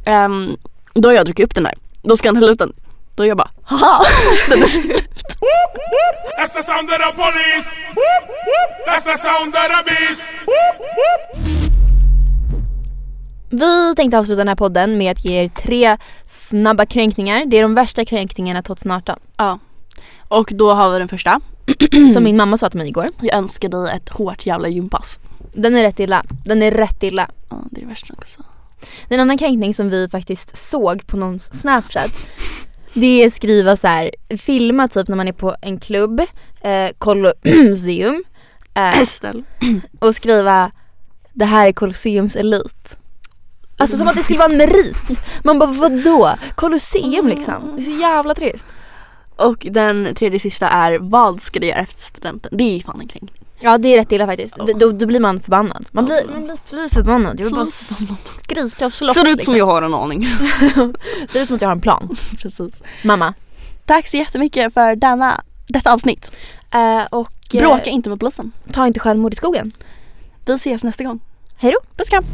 ehm, 0.05 0.57
då 0.93 1.09
har 1.09 1.13
jag 1.13 1.25
druckit 1.25 1.45
upp 1.45 1.55
den 1.55 1.63
där. 1.63 1.73
Då 2.01 2.17
ska 2.17 2.29
han 2.29 2.35
hälla 2.35 2.51
ut 2.51 2.59
den. 2.59 2.73
Då 3.15 3.25
jag 3.25 3.37
bara, 3.37 3.49
haha! 3.63 4.03
Den 4.49 4.61
är 4.61 4.65
slut. 4.65 5.09
That's 6.39 6.53
the 6.53 6.63
sound 6.63 6.89
of 6.89 6.97
the 6.97 7.13
police. 7.15 7.69
That's 8.87 9.03
the 9.03 9.17
sound 9.17 9.55
of 9.55 9.67
the 9.67 9.83
beast. 9.85 10.21
Vi 13.49 13.95
tänkte 13.95 14.19
avsluta 14.19 14.37
den 14.37 14.47
här 14.47 14.55
podden 14.55 14.97
med 14.97 15.11
att 15.11 15.25
ge 15.25 15.43
er 15.43 15.47
tre 15.47 15.97
snabba 16.27 16.85
kränkningar. 16.85 17.45
Det 17.45 17.57
är 17.57 17.61
de 17.61 17.75
värsta 17.75 18.05
kränkningarna 18.05 18.61
2018. 18.61 19.19
Ja. 19.37 19.59
Och 20.27 20.49
då 20.53 20.73
har 20.73 20.89
vi 20.91 20.99
den 20.99 21.07
första. 21.07 21.39
Som 22.13 22.23
min 22.23 22.37
mamma 22.37 22.57
sa 22.57 22.69
till 22.69 22.77
mig 22.77 22.87
igår. 22.87 23.07
Jag 23.21 23.37
önskar 23.37 23.69
dig 23.69 23.95
ett 23.95 24.09
hårt 24.09 24.45
jävla 24.45 24.67
gympass. 24.67 25.19
Den 25.53 25.75
är 25.75 25.81
rätt 25.81 25.99
illa. 25.99 26.25
Den 26.45 26.61
är 26.61 26.71
rätt 26.71 27.03
illa. 27.03 27.29
Ja, 27.49 27.57
det 27.71 27.79
är 27.79 27.81
det 27.81 27.87
värsta 27.89 28.13
också. 28.17 28.43
Det 29.07 29.15
är 29.15 29.17
en 29.17 29.21
annan 29.21 29.37
kränkning 29.37 29.73
som 29.73 29.89
vi 29.89 30.09
faktiskt 30.09 30.57
såg 30.57 31.07
på 31.07 31.17
någons 31.17 31.61
snapchat. 31.61 32.11
Det 32.97 33.23
är 33.23 33.29
skriva 33.29 33.77
så 33.77 33.87
här, 33.87 34.11
filma 34.37 34.87
typ 34.87 35.07
när 35.07 35.15
man 35.15 35.27
är 35.27 35.31
på 35.31 35.55
en 35.61 35.79
klubb, 35.79 36.19
eh, 36.61 36.89
Colosseum 36.97 38.23
eh, 38.73 39.03
och 39.99 40.15
skriva 40.15 40.71
det 41.33 41.45
här 41.45 41.67
är 41.67 41.71
Colosseums 41.71 42.35
elit. 42.35 42.97
Alltså 43.77 43.97
som 43.97 44.07
att 44.07 44.15
det 44.15 44.23
skulle 44.23 44.39
vara 44.39 44.51
en 44.51 44.57
merit. 44.57 45.25
Man 45.43 45.59
bara 45.59 45.71
vadå? 45.71 46.33
Colosseum 46.55 47.27
liksom. 47.27 47.73
Det 47.75 47.81
är 47.81 47.85
så 47.85 48.01
jävla 48.01 48.35
trist. 48.35 48.65
Och 49.35 49.67
den 49.71 50.15
tredje 50.15 50.39
sista 50.39 50.69
är 50.69 50.97
vad 50.99 51.41
ska 51.41 51.59
du 51.59 51.67
göra 51.67 51.79
efter 51.79 52.03
studenten? 52.03 52.57
Det 52.57 52.63
är 52.63 52.79
fan 52.79 53.01
en 53.01 53.07
kränkning. 53.07 53.44
Ja 53.65 53.77
det 53.77 53.87
är 53.87 53.97
rätt 53.97 54.11
illa 54.11 54.25
faktiskt. 54.25 54.55
Ja. 54.57 54.65
Då, 54.75 54.91
då 54.91 55.05
blir 55.05 55.19
man 55.19 55.39
förbannad. 55.39 55.87
Man 55.91 56.05
blir, 56.05 56.27
man 56.31 56.43
blir 56.43 56.57
fly 56.65 56.89
förbannad. 56.89 57.39
Jag 57.39 57.45
vill 57.45 57.53
bara 57.53 57.65
skrika 58.43 58.85
och 58.85 58.93
slåss 58.93 59.13
Ser 59.13 59.21
ut 59.21 59.27
som 59.27 59.37
liksom. 59.37 59.55
jag 59.55 59.65
har 59.65 59.81
en 59.81 59.93
aning. 59.93 60.23
Ser 61.29 61.41
ut 61.41 61.47
som 61.47 61.55
att 61.55 61.61
jag 61.61 61.69
har 61.69 61.75
en 61.75 61.81
plan. 61.81 62.15
Precis. 62.41 62.83
Mamma. 63.03 63.33
Tack 63.85 64.07
så 64.07 64.17
jättemycket 64.17 64.73
för 64.73 64.95
denna, 64.95 65.41
detta 65.67 65.93
avsnitt. 65.93 66.37
Eh, 66.73 67.05
och 67.11 67.31
eh, 67.53 67.59
Bråka 67.59 67.89
inte 67.89 68.09
med 68.09 68.19
polisen. 68.19 68.51
ta 68.71 68.87
inte 68.87 68.99
självmord 68.99 69.33
i 69.33 69.35
skogen. 69.35 69.71
Vi 70.45 70.53
ses 70.53 70.83
nästa 70.83 71.03
gång. 71.03 71.19
Hej 71.57 71.71
då. 71.71 71.79
Puss 71.97 72.09
kram. 72.09 72.25